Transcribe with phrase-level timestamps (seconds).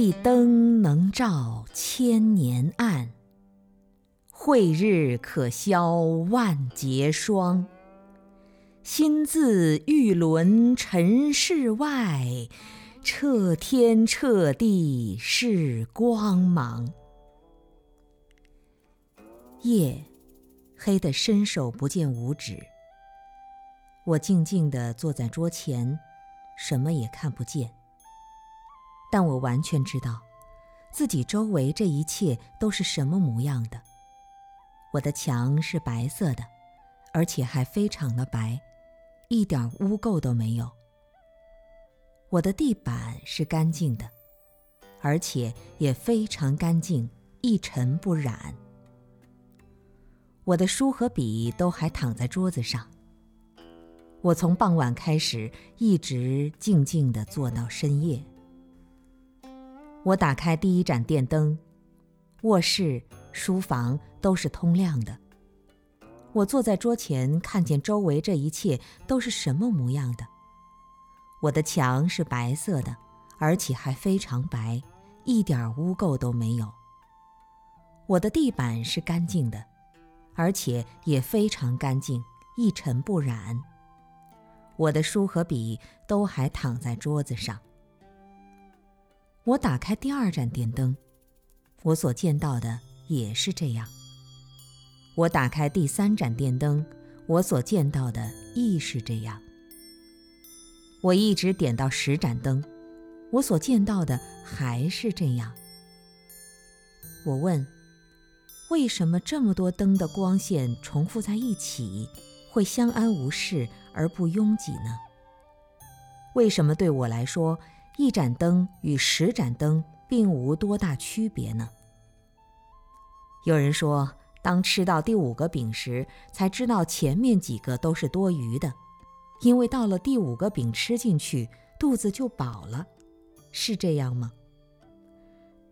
[0.00, 3.10] 一灯能照千年暗，
[4.30, 5.96] 慧日可消
[6.30, 7.66] 万劫霜。
[8.84, 12.24] 心自欲轮尘世外，
[13.02, 16.92] 彻天彻地是光芒。
[19.62, 20.04] 夜
[20.76, 22.56] 黑得伸手不见五指，
[24.06, 25.98] 我静静地坐在桌前，
[26.56, 27.68] 什么也看不见。
[29.10, 30.20] 但我完全知道，
[30.90, 33.80] 自己周围这一切都是什么模样的。
[34.92, 36.42] 我的墙是白色的，
[37.12, 38.58] 而且还非常的白。
[39.28, 40.70] 一点污垢都没有。
[42.30, 44.08] 我的地板是干净的，
[45.02, 47.08] 而且也非常干净，
[47.42, 48.54] 一尘不染。
[50.44, 52.86] 我的书和笔都还躺在桌子上。
[54.22, 58.18] 我从傍晚开始，一直静静地坐到深夜。
[60.08, 61.58] 我打开第一盏电灯，
[62.40, 65.14] 卧室、书房都是通亮的。
[66.32, 70.26] 我坐在桌前，看见周围这一切都是什么模样的。
[71.42, 72.96] 我的墙是白色的，
[73.38, 74.82] 而且还非常白，
[75.24, 76.72] 一点污垢都没有。
[78.06, 79.62] 我的地板是干净的，
[80.34, 82.24] 而且也非常干净，
[82.56, 83.62] 一尘不染。
[84.78, 87.58] 我的书和笔都还躺在桌子上。
[89.48, 90.94] 我打开第二盏电灯，
[91.82, 93.88] 我所见到的也是这样。
[95.14, 96.84] 我打开第三盏电灯，
[97.26, 99.40] 我所见到的亦是这样。
[101.00, 102.62] 我一直点到十盏灯，
[103.32, 105.50] 我所见到的还是这样。
[107.24, 107.66] 我问：
[108.68, 112.06] 为什么这么多灯的光线重复在一起，
[112.52, 114.98] 会相安无事而不拥挤呢？
[116.34, 117.58] 为什么对我来说，
[117.98, 121.68] 一盏灯与十盏灯并无多大区别呢？
[123.44, 124.10] 有人说。
[124.40, 128.72] 当吃到第五个饼时，才知道前面几个都是多余的，
[129.42, 131.46] 因为到了第五个饼吃进去，
[131.78, 132.86] 肚子就饱了，
[133.50, 134.32] 是这样吗？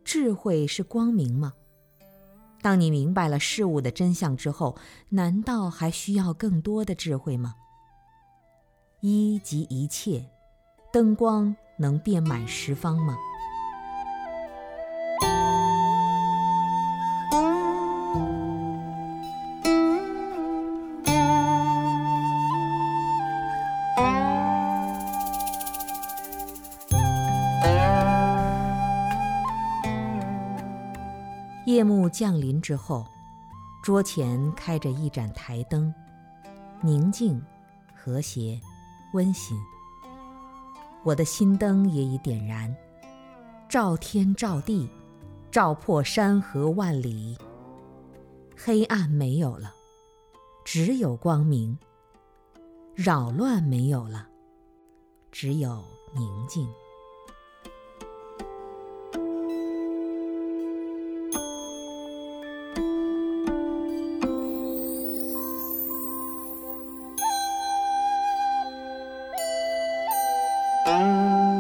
[0.04, 1.54] 智慧是光明吗？
[2.60, 4.76] 当你明白了事物的真相之后，
[5.10, 7.54] 难道还需要更多的智慧吗？
[9.00, 10.28] 一即一切，
[10.92, 13.16] 灯光能遍满十方吗？
[31.66, 33.04] 夜幕降临之后，
[33.82, 35.92] 桌前开着一盏台灯，
[36.80, 37.42] 宁静、
[37.94, 38.58] 和谐、
[39.12, 39.58] 温馨。
[41.06, 42.74] 我的心灯也已点燃，
[43.68, 44.90] 照天照地，
[45.52, 47.38] 照破山河万里。
[48.56, 49.72] 黑暗没有了，
[50.64, 51.78] 只有光明；
[52.92, 54.26] 扰乱没有了，
[55.30, 56.68] 只有宁静。
[70.86, 71.56] Música